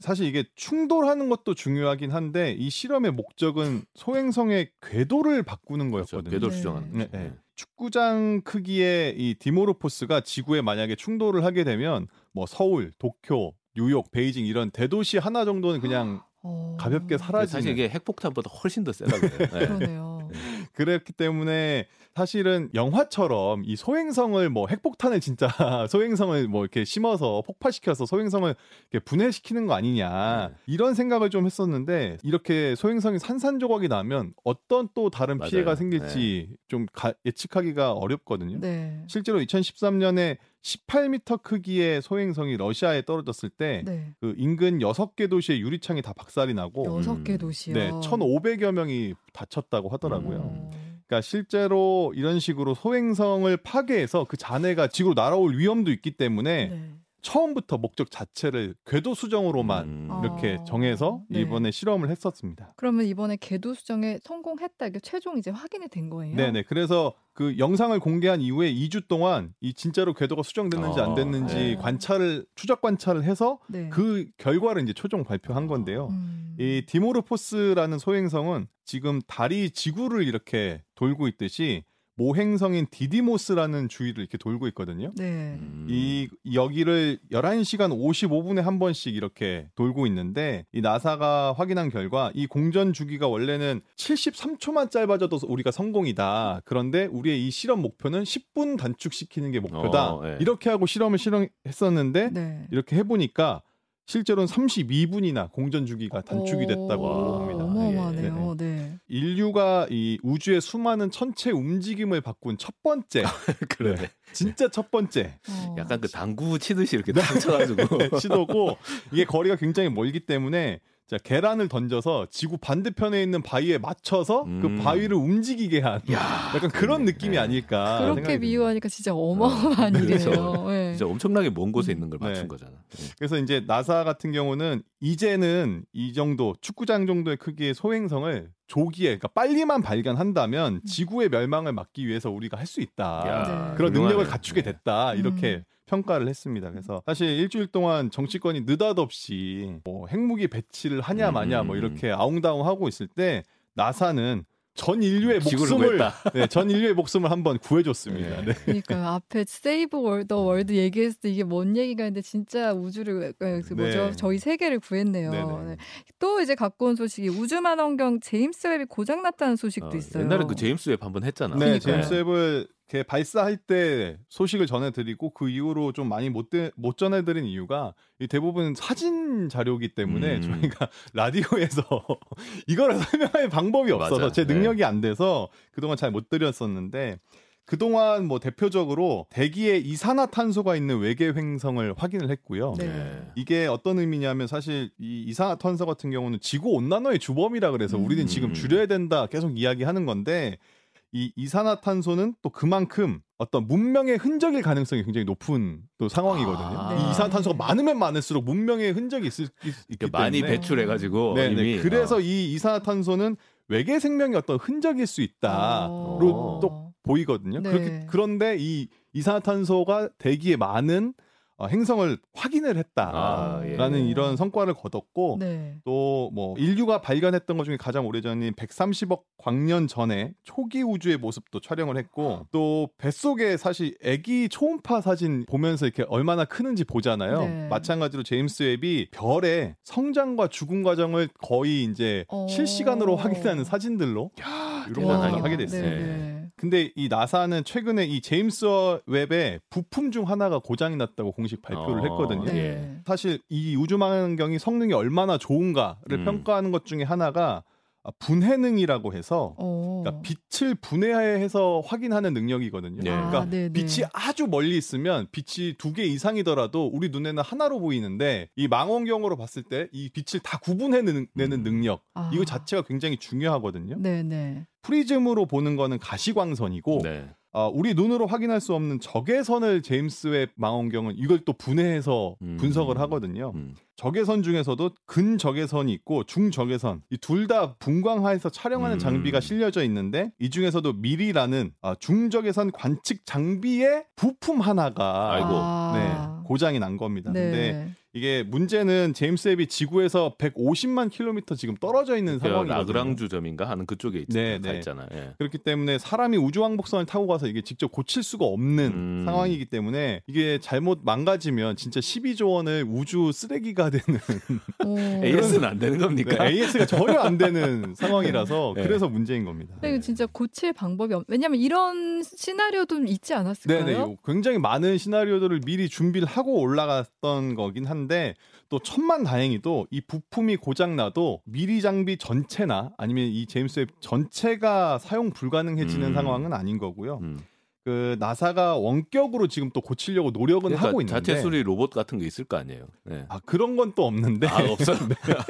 사실 0.00 0.26
이게 0.26 0.44
충돌하는 0.56 1.28
것도 1.28 1.54
중요하긴 1.54 2.10
한데 2.10 2.52
이 2.52 2.70
실험의 2.70 3.12
목적은 3.12 3.82
소행성의 3.94 4.70
궤도를 4.80 5.42
바꾸는 5.42 5.90
그렇죠. 5.90 6.16
거였거든요. 6.16 6.30
궤도를 6.30 6.50
네. 6.52 6.56
수정하는 6.56 6.92
네, 6.92 7.06
거죠. 7.06 7.18
네. 7.18 7.32
축구장 7.60 8.40
크기의 8.42 9.16
이 9.18 9.34
디모르포스가 9.34 10.22
지구에 10.22 10.62
만약에 10.62 10.96
충돌을 10.96 11.44
하게 11.44 11.62
되면 11.62 12.06
뭐 12.32 12.46
서울, 12.46 12.90
도쿄, 12.98 13.52
뉴욕, 13.76 14.10
베이징 14.10 14.46
이런 14.46 14.70
대도시 14.70 15.18
하나 15.18 15.44
정도는 15.44 15.80
그냥 15.80 16.22
어, 16.42 16.78
가볍게 16.80 17.18
사라지는 17.18 17.60
사실 17.60 17.72
이게 17.72 17.90
핵폭탄보다 17.90 18.50
훨씬 18.50 18.82
더 18.82 18.92
세다고요. 18.92 19.38
네. 19.38 19.46
그러네요. 19.66 20.09
그랬기 20.84 21.12
때문에 21.12 21.86
사실은 22.14 22.70
영화처럼 22.74 23.62
이 23.66 23.76
소행성을 23.76 24.48
뭐 24.48 24.66
핵폭탄을 24.68 25.20
진짜 25.20 25.48
소행성을 25.88 26.48
뭐 26.48 26.62
이렇게 26.64 26.84
심어서 26.84 27.42
폭파시켜서 27.46 28.06
소행성을 28.06 28.54
이렇게 28.90 29.04
분해시키는 29.04 29.66
거 29.66 29.74
아니냐 29.74 30.48
네. 30.48 30.54
이런 30.66 30.94
생각을 30.94 31.28
좀 31.30 31.44
했었는데 31.46 32.16
이렇게 32.22 32.74
소행성이 32.74 33.18
산산조각이 33.18 33.88
나면 33.88 34.32
어떤 34.42 34.88
또 34.94 35.10
다른 35.10 35.38
맞아요. 35.38 35.50
피해가 35.50 35.76
생길지 35.76 36.48
좀 36.68 36.86
가- 36.92 37.12
예측하기가 37.26 37.92
어렵거든요. 37.92 38.58
네. 38.60 39.02
실제로 39.06 39.38
2013년에 39.40 40.38
18m 40.62 41.42
크기의 41.42 42.02
소행성이 42.02 42.56
러시아에 42.56 43.02
떨어졌을 43.02 43.48
때 43.48 43.82
네. 43.84 44.12
그 44.20 44.34
인근 44.36 44.78
6개 44.78 45.28
도시의 45.30 45.60
유리창이 45.60 46.02
다 46.02 46.12
박살이 46.12 46.54
나고 46.54 46.84
여섯 46.98 47.24
개 47.24 47.34
음. 47.34 47.38
도시요. 47.38 47.74
네, 47.74 47.90
1,500여 47.90 48.72
명이 48.72 49.14
다쳤다고 49.32 49.88
하더라고요. 49.88 50.38
어. 50.38 50.70
그러니까 51.06 51.22
실제로 51.22 52.12
이런 52.14 52.38
식으로 52.38 52.74
소행성을 52.74 53.56
파괴해서 53.56 54.24
그 54.24 54.36
잔해가 54.36 54.86
지구로 54.86 55.14
날아올 55.14 55.56
위험도 55.56 55.90
있기 55.90 56.12
때문에 56.12 56.68
네. 56.68 56.99
처음부터 57.22 57.78
목적 57.78 58.10
자체를 58.10 58.74
궤도 58.86 59.14
수정으로만 59.14 59.84
음. 59.88 60.20
이렇게 60.22 60.58
아, 60.60 60.64
정해서 60.64 61.22
네. 61.28 61.40
이번에 61.40 61.70
실험을 61.70 62.10
했었습니다. 62.10 62.74
그러면 62.76 63.06
이번에 63.06 63.36
궤도 63.40 63.74
수정에 63.74 64.18
성공했다. 64.22 64.86
이게 64.86 65.00
최종 65.00 65.38
이제 65.38 65.50
확인이 65.50 65.88
된 65.88 66.10
거예요. 66.10 66.36
네네. 66.36 66.64
그래서 66.64 67.14
그 67.32 67.56
영상을 67.58 67.98
공개한 68.00 68.40
이후에 68.40 68.72
2주 68.72 69.08
동안 69.08 69.54
이 69.60 69.72
진짜로 69.72 70.14
궤도가 70.14 70.42
수정됐는지 70.42 71.00
안 71.00 71.10
어, 71.10 71.14
됐는지 71.14 71.54
네. 71.54 71.76
관찰을 71.76 72.46
추적 72.54 72.80
관찰을 72.80 73.24
해서 73.24 73.58
네. 73.68 73.88
그 73.88 74.28
결과를 74.36 74.82
이제 74.82 74.92
최종 74.92 75.24
발표한 75.24 75.66
건데요. 75.66 76.08
음. 76.10 76.56
이 76.58 76.82
디모르포스라는 76.86 77.98
소행성은 77.98 78.66
지금 78.84 79.20
달이 79.26 79.70
지구를 79.70 80.24
이렇게 80.24 80.82
돌고 80.94 81.28
있듯이 81.28 81.84
모행성인 82.20 82.86
디디모스라는 82.90 83.88
주위를 83.88 84.20
이렇게 84.20 84.36
돌고 84.36 84.68
있거든요. 84.68 85.10
네. 85.16 85.56
음. 85.58 85.86
이 85.88 86.28
여기를 86.52 87.18
11시간 87.32 87.98
55분에 87.98 88.60
한 88.60 88.78
번씩 88.78 89.16
이렇게 89.16 89.68
돌고 89.74 90.06
있는데 90.08 90.66
이 90.72 90.82
나사가 90.82 91.54
확인한 91.56 91.88
결과 91.88 92.30
이 92.34 92.46
공전 92.46 92.92
주기가 92.92 93.26
원래는 93.26 93.80
73초만 93.96 94.90
짧아져도 94.90 95.40
우리가 95.48 95.70
성공이다. 95.70 96.60
그런데 96.66 97.06
우리의 97.06 97.46
이 97.46 97.50
실험 97.50 97.80
목표는 97.80 98.24
10분 98.24 98.78
단축시키는 98.78 99.50
게 99.50 99.60
목표다. 99.60 100.12
어, 100.12 100.22
예. 100.26 100.36
이렇게 100.40 100.68
하고 100.68 100.84
실험을 100.84 101.16
실험했었는데 101.16 102.30
네. 102.34 102.66
이렇게 102.70 102.96
해 102.96 103.02
보니까 103.02 103.62
실제로는 104.10 104.46
32분이나 104.46 105.52
공전 105.52 105.86
주기가 105.86 106.20
단축이 106.20 106.66
됐다고 106.66 107.02
오, 107.02 107.40
합니다. 107.40 107.59
어마어마하네요. 107.80 108.54
네. 108.58 108.98
인류가 109.08 109.86
이 109.90 110.18
우주의 110.22 110.60
수많은 110.60 111.10
천체 111.10 111.50
움직임을 111.50 112.20
바꾼 112.20 112.58
첫 112.58 112.74
번째, 112.82 113.24
그러네. 113.68 114.10
진짜 114.32 114.68
첫 114.68 114.90
번째 114.90 115.38
어. 115.48 115.74
약간 115.78 116.00
그 116.00 116.08
당구 116.08 116.58
치듯이 116.58 116.96
이렇게 116.96 117.12
네. 117.12 117.20
탁 117.20 117.38
쳐가지고. 117.40 118.18
시도고 118.20 118.76
이게 119.12 119.24
거리가 119.24 119.56
굉장히 119.56 119.88
멀기 119.88 120.20
때문에 120.20 120.80
자, 121.10 121.16
계란을 121.18 121.66
던져서 121.66 122.28
지구 122.30 122.56
반대편에 122.56 123.20
있는 123.20 123.42
바위에 123.42 123.78
맞춰서 123.78 124.44
음. 124.44 124.60
그 124.62 124.80
바위를 124.80 125.16
움직이게 125.16 125.80
한 125.80 126.00
야, 126.12 126.52
약간 126.54 126.70
그런 126.70 127.04
네. 127.04 127.10
느낌이 127.10 127.32
네. 127.32 127.38
아닐까. 127.38 127.98
그렇게. 128.14 128.38
비유하니까 128.38 128.88
진짜 128.88 129.12
어마어마한 129.12 129.96
어, 129.96 129.98
일이에요. 129.98 130.18
그렇죠. 130.30 130.70
네. 130.70 130.92
진짜 130.92 131.06
엄청나게 131.06 131.50
먼 131.50 131.72
곳에 131.72 131.90
있는 131.90 132.10
걸 132.10 132.20
네. 132.20 132.28
맞춘 132.28 132.46
거잖아. 132.46 132.70
네. 132.90 133.06
그래서 133.18 133.38
이제 133.38 133.64
나사 133.66 134.04
같은 134.04 134.30
경우는 134.30 134.82
이제는 135.00 135.84
이 135.92 136.12
정도 136.12 136.54
축구장 136.60 137.08
정도의 137.08 137.38
크기의 137.38 137.74
소행성을 137.74 138.48
조기에 138.68 139.06
그러니까 139.18 139.26
빨리만 139.34 139.82
발견한다면 139.82 140.82
지구의 140.86 141.28
멸망을 141.30 141.72
막기 141.72 142.06
위해서 142.06 142.30
우리가 142.30 142.56
할 142.56 142.66
수 142.70 142.80
있다. 142.80 143.24
야, 143.26 143.70
네. 143.72 143.76
그런. 143.76 143.92
능력을 143.92 144.24
갖추게 144.26 144.62
네. 144.62 144.70
됐다. 144.74 145.14
이렇게 145.14 145.56
음. 145.56 145.64
평가를 145.90 146.28
했습니다. 146.28 146.70
그래서 146.70 147.02
사실 147.04 147.28
일주일 147.28 147.66
동안 147.66 148.10
정치권이 148.10 148.62
느닷없이 148.62 149.74
뭐 149.82 150.06
핵무기 150.06 150.46
배치를 150.46 151.00
하냐 151.00 151.32
마냐 151.32 151.64
뭐 151.64 151.74
음. 151.74 151.78
이렇게 151.78 152.12
아웅다웅 152.12 152.64
하고 152.64 152.88
있을 152.88 153.08
때 153.08 153.42
나사는 153.74 154.44
전 154.74 155.02
인류의 155.02 155.40
목숨을. 155.40 155.98
네, 156.32 156.46
전 156.46 156.70
인류의 156.70 156.94
목숨을 156.94 157.30
한번 157.30 157.58
구해줬습니다. 157.58 158.42
네. 158.42 158.44
네. 158.46 158.54
그러니까 158.64 159.14
앞에 159.14 159.44
save 159.46 160.00
world 160.00 160.32
world 160.32 160.72
얘기했을 160.72 161.20
때 161.20 161.28
이게 161.28 161.42
뭔 161.42 161.76
얘기가 161.76 162.04
있는데 162.04 162.22
진짜 162.22 162.72
우주를 162.72 163.34
그 163.38 163.74
뭐죠? 163.74 164.06
네. 164.06 164.12
저희 164.12 164.38
세계를 164.38 164.78
구했네요. 164.78 165.32
네. 165.66 165.76
또 166.20 166.40
이제 166.40 166.54
갖고 166.54 166.86
온 166.86 166.96
소식이 166.96 167.28
우주망원경 167.28 168.20
제임스 168.20 168.68
웹이 168.68 168.84
고장 168.88 169.22
났다는 169.22 169.56
소식도 169.56 169.88
어, 169.88 169.96
있어요. 169.96 170.22
옛날에 170.22 170.44
그 170.46 170.54
제임스 170.54 170.90
웹 170.90 171.04
한번 171.04 171.24
했잖아. 171.24 171.56
네, 171.56 171.78
그러니까요. 171.78 172.02
제임스 172.02 172.14
웹을 172.14 172.68
이렇게 172.90 173.04
발사할 173.04 173.56
때 173.56 174.18
소식을 174.28 174.66
전해드리고 174.66 175.30
그 175.30 175.48
이후로 175.48 175.92
좀 175.92 176.08
많이 176.08 176.28
못, 176.28 176.50
대- 176.50 176.72
못 176.74 176.98
전해드린 176.98 177.44
이유가 177.44 177.94
이 178.18 178.26
대부분 178.26 178.74
사진 178.74 179.48
자료이기 179.48 179.94
때문에 179.94 180.36
음. 180.36 180.42
저희가 180.42 180.88
라디오에서 181.14 181.82
이거를 182.66 182.98
설명할 182.98 183.48
방법이 183.48 183.92
없어서 183.92 184.18
맞아. 184.20 184.32
제 184.32 184.44
네. 184.44 184.54
능력이 184.54 184.82
안 184.84 185.00
돼서 185.00 185.48
그동안 185.70 185.96
잘 185.96 186.10
못 186.10 186.28
드렸었는데 186.28 187.20
그동안 187.64 188.26
뭐 188.26 188.40
대표적으로 188.40 189.28
대기에 189.30 189.76
이산화탄소가 189.76 190.74
있는 190.74 190.98
외계 190.98 191.28
행성을 191.28 191.94
확인을 191.96 192.28
했고요. 192.28 192.74
네. 192.76 193.22
이게 193.36 193.66
어떤 193.68 194.00
의미냐면 194.00 194.48
사실 194.48 194.90
이 194.98 195.22
이산화탄소 195.28 195.86
같은 195.86 196.10
경우는 196.10 196.40
지구 196.40 196.70
온난화의 196.70 197.20
주범이라 197.20 197.70
그래서 197.70 197.96
음. 197.96 198.04
우리는 198.04 198.26
지금 198.26 198.52
줄여야 198.52 198.86
된다 198.86 199.26
계속 199.26 199.56
이야기하는 199.56 200.04
건데 200.04 200.58
이 201.12 201.32
이산화탄소는 201.34 202.34
또 202.42 202.50
그만큼 202.50 203.20
어떤 203.38 203.66
문명의 203.66 204.16
흔적일 204.16 204.62
가능성이 204.62 205.02
굉장히 205.02 205.24
높은 205.24 205.82
또 205.98 206.08
상황이거든요. 206.08 206.78
아. 206.78 206.94
이 206.94 207.02
네. 207.02 207.10
이산화탄소가 207.10 207.56
많으면 207.56 207.98
많을수록 207.98 208.44
문명의 208.44 208.92
흔적이 208.92 209.28
있을, 209.28 209.46
있, 209.64 209.68
있기 209.68 209.84
이렇게 209.88 210.10
많이 210.10 210.40
때문에 210.40 210.58
배출해가지고 210.58 211.34
네, 211.34 211.48
네. 211.48 211.52
이미 211.52 211.78
그래서 211.80 212.16
어. 212.16 212.20
이 212.20 212.52
이산화탄소는 212.52 213.36
외계 213.68 213.98
생명의 213.98 214.36
어떤 214.36 214.58
흔적일 214.58 215.06
수 215.06 215.22
있다로 215.22 216.30
어. 216.30 216.60
또 216.60 216.92
보이거든요. 217.02 217.60
네. 217.60 217.70
그렇게, 217.70 218.06
그런데 218.08 218.56
이 218.58 218.88
이산화탄소가 219.12 220.10
대기에 220.18 220.56
많은 220.56 221.14
어, 221.16 221.22
행성을 221.68 222.18
확인을 222.34 222.70
아, 222.96 223.60
예. 223.64 223.70
했다라는 223.70 224.06
이런 224.06 224.36
성과를 224.36 224.74
거뒀고 224.74 225.36
네. 225.38 225.76
또뭐 225.84 226.56
인류가 226.58 227.00
발견했던 227.00 227.56
것 227.56 227.64
중에 227.64 227.76
가장 227.76 228.06
오래전인 228.06 228.54
130억 228.54 229.22
광년 229.38 229.86
전에 229.86 230.32
초기 230.42 230.82
우주의 230.82 231.16
모습도 231.16 231.60
촬영을 231.60 231.96
했고 231.96 232.46
또 232.50 232.88
뱃속에 232.98 233.56
사실 233.56 233.96
아기 234.04 234.48
초음파 234.48 235.00
사진 235.00 235.44
보면서 235.46 235.86
이렇게 235.86 236.04
얼마나 236.08 236.44
크는지 236.44 236.84
보잖아요. 236.84 237.40
네. 237.40 237.68
마찬가지로 237.68 238.22
제임스 238.22 238.62
웹이 238.62 239.08
별의 239.10 239.76
성장과 239.84 240.48
죽음 240.48 240.82
과정을 240.82 241.28
거의 241.42 241.84
이제 241.84 242.24
어. 242.28 242.46
실시간으로 242.48 243.16
확인하는 243.16 243.64
사진들로 243.64 244.30
야, 244.40 244.86
이런 244.88 245.04
와. 245.04 245.30
걸 245.30 245.42
하게. 245.42 245.56
됐어요. 245.56 245.82
네, 245.82 245.96
네. 245.96 246.46
근데 246.56 246.92
이 246.94 247.08
나사는 247.08 247.64
최근에 247.64 248.04
이 248.04 248.20
제임스 248.20 248.66
웹의 249.06 249.60
부품 249.70 250.10
중 250.10 250.28
하나가 250.28 250.58
고장이 250.58 250.96
났다고 250.96 251.32
공식 251.32 251.49
발표를 251.56 252.00
어, 252.00 252.02
했거든요. 252.04 252.44
네. 252.44 252.56
예. 252.56 253.00
사실 253.06 253.40
이 253.48 253.76
우주망원경이 253.76 254.58
성능이 254.58 254.92
얼마나 254.92 255.38
좋은가를 255.38 256.18
음. 256.20 256.24
평가하는 256.24 256.70
것 256.72 256.84
중에 256.86 257.02
하나가 257.02 257.62
아, 258.02 258.10
분해능이라고 258.18 259.12
해서 259.12 259.54
어. 259.58 260.02
그러니까 260.02 260.22
빛을 260.22 260.74
분해해서 260.76 261.82
확인하는 261.84 262.32
능력이거든요. 262.32 263.02
네. 263.02 263.10
그러니까 263.10 263.40
아, 263.42 263.44
네, 263.44 263.68
네. 263.68 263.72
빛이 263.74 264.06
아주 264.14 264.46
멀리 264.46 264.78
있으면 264.78 265.26
빛이 265.32 265.74
두 265.76 265.92
개 265.92 266.04
이상이더라도 266.04 266.86
우리 266.94 267.10
눈에는 267.10 267.42
하나로 267.42 267.78
보이는데 267.78 268.48
이 268.56 268.68
망원경으로 268.68 269.36
봤을 269.36 269.62
때 269.62 269.86
이 269.92 270.08
빛을 270.08 270.40
다 270.42 270.58
구분해내는 270.60 271.26
음. 271.38 271.62
능력 271.62 272.02
아. 272.14 272.30
이거 272.32 272.46
자체가 272.46 272.82
굉장히 272.82 273.18
중요하거든요. 273.18 273.96
네, 273.98 274.22
네. 274.22 274.64
프리즘으로 274.80 275.44
보는 275.44 275.76
거는 275.76 275.98
가시광선이고 275.98 277.00
네. 277.02 277.28
어, 277.52 277.68
우리 277.68 277.94
눈으로 277.94 278.26
확인할 278.28 278.60
수 278.60 278.74
없는 278.74 279.00
적외선을 279.00 279.82
제임스 279.82 280.28
웹 280.28 280.50
망원경은 280.54 281.14
이걸 281.16 281.40
또 281.44 281.52
분해해서 281.52 282.36
음. 282.42 282.56
분석을 282.60 282.98
하거든요. 283.00 283.50
음. 283.56 283.74
적외선 283.96 284.42
중에서도 284.44 284.90
근적외선이 285.06 285.92
있고 285.92 286.24
중적외선 286.24 287.02
이 287.10 287.16
둘 287.18 287.48
다 287.48 287.74
분광해서 287.80 288.50
촬영하는 288.50 288.96
음. 288.96 288.98
장비가 289.00 289.40
실려져 289.40 289.82
있는데 289.84 290.30
이 290.38 290.48
중에서도 290.48 290.92
MIRI라는 290.92 291.72
아, 291.82 291.96
중적외선 291.96 292.70
관측 292.70 293.26
장비의 293.26 294.04
부품 294.14 294.60
하나가 294.60 295.32
아이고. 295.32 295.48
아. 295.50 295.92
네, 296.42 296.48
고장이 296.48 296.78
난 296.78 296.96
겁니다. 296.96 297.32
네. 297.32 297.40
근데 297.50 297.94
이게 298.12 298.42
문제는 298.42 299.14
제임스 299.14 299.48
웹이 299.50 299.68
지구에서 299.68 300.34
150만 300.36 301.10
킬로미터 301.10 301.54
지금 301.54 301.76
떨어져 301.76 302.16
있는 302.16 302.38
그 302.38 302.48
상황이거든요. 302.48 302.78
라그랑주 302.78 303.28
점인가 303.28 303.68
하는 303.68 303.86
그쪽에 303.86 304.18
있, 304.18 304.26
네, 304.28 304.58
가 304.60 304.72
네. 304.72 304.78
있잖아요. 304.78 305.06
예. 305.12 305.30
그렇기 305.38 305.58
때문에 305.58 305.98
사람이 305.98 306.36
우주 306.36 306.60
왕복선을 306.60 307.06
타고 307.06 307.28
가서 307.28 307.46
이게 307.46 307.60
직접 307.60 307.92
고칠 307.92 308.24
수가 308.24 308.44
없는 308.46 308.84
음. 308.92 309.22
상황이기 309.26 309.66
때문에 309.66 310.22
이게 310.26 310.58
잘못 310.60 311.00
망가지면 311.04 311.76
진짜 311.76 312.00
12조 312.00 312.50
원을 312.50 312.84
우주 312.88 313.30
쓰레기가 313.32 313.90
되는 313.90 314.20
오. 314.84 314.98
AS는 314.98 315.64
안 315.64 315.78
되는 315.78 315.98
겁니까? 315.98 316.48
AS가 316.48 316.86
전혀 316.86 317.20
안 317.20 317.38
되는 317.38 317.94
상황이라서 317.94 318.72
네. 318.74 318.82
그래서 318.82 319.08
문제인 319.08 319.44
겁니다. 319.44 319.74
근데 319.74 319.90
이거 319.94 320.00
진짜 320.00 320.26
고칠 320.26 320.72
방법이 320.72 321.14
없. 321.14 321.24
왜냐면 321.28 321.60
이런 321.60 322.24
시나리오도 322.24 323.04
있지 323.04 323.34
않았을까요? 323.34 323.84
네네. 323.84 324.16
굉장히 324.26 324.58
많은 324.58 324.98
시나리오들을 324.98 325.60
미리 325.64 325.88
준비를 325.88 326.26
하고 326.26 326.60
올라갔던 326.60 327.54
거긴 327.54 327.86
한데 327.86 327.99
또 328.68 328.78
천만 328.78 329.24
다행히도 329.24 329.88
이 329.90 330.00
부품이 330.00 330.56
고장 330.56 330.94
나도 330.96 331.40
MIRI 331.44 331.80
장비 331.80 332.16
전체나 332.16 332.92
아니면 332.98 333.24
이 333.24 333.46
제임스 333.46 333.80
웹 333.80 333.88
전체가 334.00 334.98
사용 334.98 335.30
불가능해지는 335.30 336.08
음. 336.08 336.14
상황은 336.14 336.52
아닌 336.52 336.78
거고요. 336.78 337.18
음. 337.22 337.38
그 337.82 338.14
나사가 338.20 338.76
원격으로 338.76 339.48
지금 339.48 339.70
또 339.70 339.80
고치려고 339.80 340.30
노력은 340.30 340.68
그러니까 340.68 340.86
하고 340.88 341.00
있는데 341.00 341.20
자체 341.20 341.40
수리 341.40 341.62
로봇 341.62 341.90
같은 341.90 342.18
게 342.18 342.26
있을 342.26 342.44
거 342.44 342.56
아니에요. 342.58 342.86
네. 343.04 343.24
아 343.28 343.40
그런 343.44 343.76
건 343.76 343.94
또 343.96 344.06
없는데 344.06 344.46
아 344.46 344.62
없어요. 344.70 344.98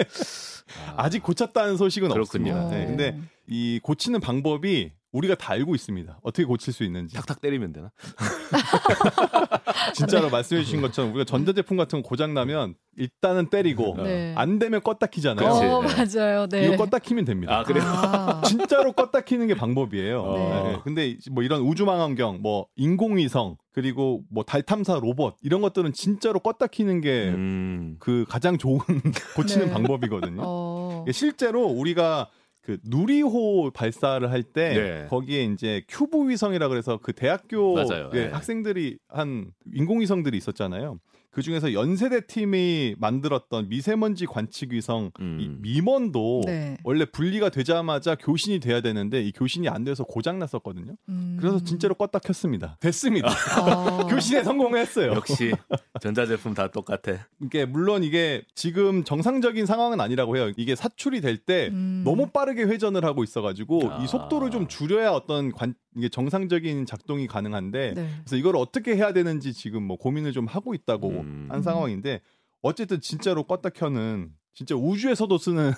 아, 0.87 0.95
아직 0.97 1.23
고쳤다는 1.23 1.77
소식은 1.77 2.09
그렇군요. 2.11 2.53
없습니다. 2.55 2.69
네, 2.77 2.85
어. 2.85 2.87
근데 2.87 3.21
이 3.49 3.81
고치는 3.83 4.21
방법이 4.21 4.93
우리가 5.13 5.35
다 5.35 5.53
알고 5.55 5.75
있습니다. 5.75 6.21
어떻게 6.23 6.45
고칠 6.45 6.73
수 6.73 6.85
있는지. 6.85 7.17
탁탁 7.17 7.41
때리면 7.41 7.73
되나? 7.73 7.91
진짜로 9.95 10.27
네. 10.27 10.31
말씀해 10.31 10.63
주신 10.63 10.81
것처럼 10.81 11.11
우리가 11.11 11.25
전자제품 11.25 11.77
같은 11.77 12.03
거 12.03 12.09
고장 12.09 12.33
나면 12.33 12.75
일단은 12.97 13.51
때리고 13.51 13.97
네. 14.03 14.35
안 14.37 14.59
되면 14.59 14.81
껐다 14.81 15.11
키잖아요. 15.11 15.49
어, 15.49 15.83
네. 15.83 15.89
맞아요. 15.97 16.47
네. 16.49 16.67
이거 16.67 16.85
껐다 16.85 17.03
키면 17.03 17.25
됩니다. 17.25 17.59
아 17.59 17.65
그래요? 17.65 17.83
아. 17.85 18.43
진짜로 18.47 18.93
껐다 18.93 19.25
키는 19.25 19.49
게 19.49 19.55
방법이에요. 19.55 20.23
어. 20.23 20.69
네. 20.69 20.79
근데 20.85 21.17
뭐 21.33 21.43
이런 21.43 21.63
우주망원경, 21.63 22.41
뭐 22.43 22.67
인공위성, 22.77 23.57
그리고 23.73 24.23
뭐 24.31 24.45
달 24.45 24.63
탐사 24.63 24.95
로봇 24.99 25.37
이런 25.43 25.61
것들은 25.61 25.93
진짜로 25.93 26.41
껐다 26.41 26.71
키는 26.71 27.01
게그 27.01 27.35
음. 27.37 27.97
가장 28.29 28.59
좋은 28.59 28.79
고치는 29.37 29.67
네. 29.67 29.73
방법이거든요. 29.73 30.43
어. 30.45 31.05
실제로 31.13 31.65
우리가 31.67 32.29
그 32.63 32.79
누리호 32.85 33.71
발사를 33.73 34.31
할때 34.31 34.75
네. 34.75 35.07
거기에 35.09 35.45
이제 35.45 35.83
큐브 35.89 36.29
위성이라 36.29 36.69
그래서 36.69 36.99
그 36.99 37.13
대학교. 37.13 37.75
예, 38.15 38.27
네. 38.27 38.31
학생들이 38.31 38.99
한 39.09 39.53
인공위성들이 39.73 40.37
있었잖아요. 40.37 40.99
그 41.31 41.43
중에서 41.43 41.73
연세대 41.73 42.27
팀이 42.27 42.97
만들었던 42.99 43.69
미세먼지 43.69 44.27
관측 44.27 44.73
위성 44.73 45.13
이 45.19 45.23
음. 45.23 45.59
미먼도 45.61 46.43
네. 46.47 46.77
원래 46.83 47.05
분리가 47.05 47.51
되자마자 47.51 48.17
교신이 48.17 48.59
돼야 48.59 48.81
되는데 48.81 49.23
이 49.23 49.31
교신이 49.31 49.69
안 49.69 49.85
돼서 49.85 50.03
고장 50.03 50.41
났었거든요. 50.41 50.97
음. 51.09 51.37
그래서 51.39 51.63
진짜로 51.63 51.95
껐다 51.95 52.21
켰습니다. 52.23 52.77
됐습니다. 52.81 53.29
아. 53.29 54.07
교신에 54.11 54.43
성공했어요. 54.43 55.13
역시 55.13 55.53
전자제품 56.01 56.55
다 56.55 56.69
똑같아. 56.69 57.27
이게 57.41 57.65
물론 57.65 58.03
이게 58.03 58.43
지금 58.57 59.05
정상적인 59.05 59.67
상황은 59.67 60.01
아니라고 60.01 60.37
해요. 60.37 60.51
이게 60.57 60.75
사출이 60.75 61.21
될때 61.21 61.69
음. 61.69 62.03
너무 62.05 62.29
빠르게 62.31 62.65
회전을 62.65 63.05
하고 63.05 63.23
있어가지고 63.23 63.93
아. 63.93 64.03
이 64.03 64.09
속도를 64.09 64.51
좀 64.51 64.67
줄여야 64.67 65.11
어떤 65.11 65.53
관, 65.53 65.75
이게 65.97 66.09
정상적인 66.09 66.87
작동이 66.87 67.27
가능한데 67.27 67.95
네. 67.95 68.09
그래서 68.21 68.37
이걸 68.37 68.57
어떻게 68.57 68.97
해야 68.97 69.13
되는지 69.13 69.53
지금 69.53 69.83
뭐 69.83 69.97
고민을 69.97 70.33
좀 70.33 70.47
하고 70.47 70.75
있다고 70.75 71.09
음. 71.09 71.49
한 71.51 71.63
상황인데 71.63 72.21
어쨌든 72.63 73.01
진짜로 73.01 73.45
껐다 73.45 73.73
켜는 73.75 74.31
진짜 74.53 74.75
우주에서도 74.75 75.39
쓰는 75.39 75.73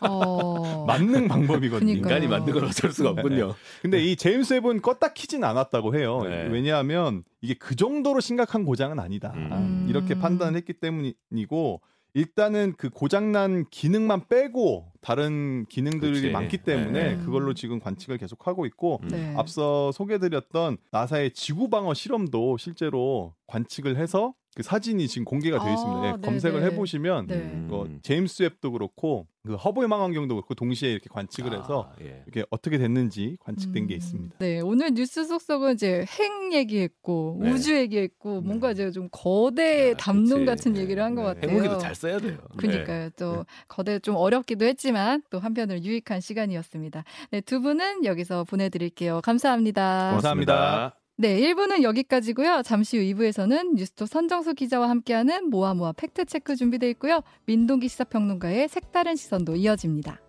어. 0.00 0.84
만능 0.86 1.28
방법이거든요. 1.28 1.86
그러니까요. 1.86 2.16
인간이 2.16 2.28
만든 2.28 2.54
건 2.54 2.64
어쩔 2.64 2.90
수가 2.90 3.10
없군요. 3.10 3.54
근데 3.82 4.02
이 4.02 4.16
제임스 4.16 4.54
웹은 4.54 4.80
껐다 4.80 5.14
키진 5.14 5.44
않았다고 5.44 5.94
해요. 5.94 6.22
네. 6.24 6.48
왜냐하면 6.48 7.22
이게 7.40 7.54
그 7.54 7.76
정도로 7.76 8.20
심각한 8.20 8.64
고장은 8.64 8.98
아니다. 8.98 9.32
음. 9.36 9.86
이렇게 9.88 10.14
판단을 10.18 10.56
했기 10.56 10.72
때문이고 10.72 11.82
일단은 12.16 12.72
그 12.78 12.88
고장난 12.88 13.66
기능만 13.70 14.28
빼고 14.28 14.90
다른 15.02 15.66
기능들이 15.66 16.14
그치. 16.14 16.30
많기 16.30 16.56
때문에 16.56 17.16
네. 17.16 17.16
그걸로 17.18 17.52
지금 17.52 17.78
관측을 17.78 18.16
계속 18.16 18.46
하고 18.46 18.64
있고 18.64 19.00
음. 19.02 19.08
네. 19.08 19.34
앞서 19.36 19.92
소개드렸던 19.92 20.78
나사의 20.92 21.32
지구 21.32 21.68
방어 21.68 21.92
실험도 21.92 22.56
실제로 22.56 23.34
관측을 23.48 23.98
해서 23.98 24.32
그 24.56 24.62
사진이 24.62 25.06
지금 25.06 25.26
공개가 25.26 25.62
되어 25.62 25.70
있습니다. 25.74 26.00
아, 26.00 26.16
예, 26.16 26.20
검색을. 26.26 26.62
해보시면 26.62 27.26
네. 27.26 27.34
음. 27.34 27.68
그 27.70 27.98
제임스 28.00 28.42
웹도 28.42 28.72
그렇고 28.72 29.26
그 29.44 29.54
허블 29.54 29.86
망원경도 29.86 30.34
그렇고 30.34 30.54
동시에 30.54 30.90
이렇게 30.90 31.10
관측을 31.10 31.52
해서 31.52 31.92
아, 31.92 32.02
예. 32.02 32.24
이게 32.26 32.42
어떻게 32.48 32.78
됐는지 32.78 33.36
관측된 33.40 33.84
음. 33.84 33.86
게 33.86 33.94
있습니다. 33.94 34.36
네, 34.38 34.60
오늘 34.60 34.94
뉴스 34.94 35.26
속속은 35.26 35.74
이제 35.74 36.06
핵 36.08 36.54
얘기했고 36.54 37.38
네. 37.42 37.50
우주 37.50 37.76
얘기했고 37.76 38.40
네. 38.40 38.46
뭔가 38.46 38.70
이제 38.70 38.90
좀 38.90 39.10
거대 39.12 39.92
아, 39.92 39.96
담론 39.98 40.46
그치. 40.46 40.46
같은 40.46 40.76
얘기를 40.78 41.02
한것 41.02 41.22
네. 41.22 41.34
같아요. 41.34 41.50
해보기도 41.50 41.78
잘 41.78 41.94
써야 41.94 42.18
돼요. 42.18 42.38
그니까요. 42.56 43.10
또 43.18 43.44
거대 43.68 43.98
좀 43.98 44.16
어렵기도 44.16 44.64
했지만 44.64 45.22
또 45.28 45.38
한편으로 45.38 45.82
유익한 45.82 46.20
시간이었습니다. 46.22 47.04
네, 47.30 47.42
두 47.42 47.60
분은 47.60 48.06
여기서 48.06 48.44
보내드릴게요. 48.44 49.20
감사합니다. 49.22 50.12
감사합니다. 50.12 50.96
네, 51.18 51.40
1부는 51.40 51.82
여기까지고요. 51.82 52.60
잠시 52.62 52.98
후 52.98 53.02
2부에서는 53.02 53.74
뉴스톱 53.76 54.06
선정수 54.06 54.52
기자와 54.52 54.90
함께하는 54.90 55.48
모아모아 55.48 55.92
팩트체크 55.92 56.56
준비되어 56.56 56.90
있고요. 56.90 57.22
민동기 57.46 57.88
시사평론가의 57.88 58.68
색다른 58.68 59.16
시선도 59.16 59.56
이어집니다. 59.56 60.20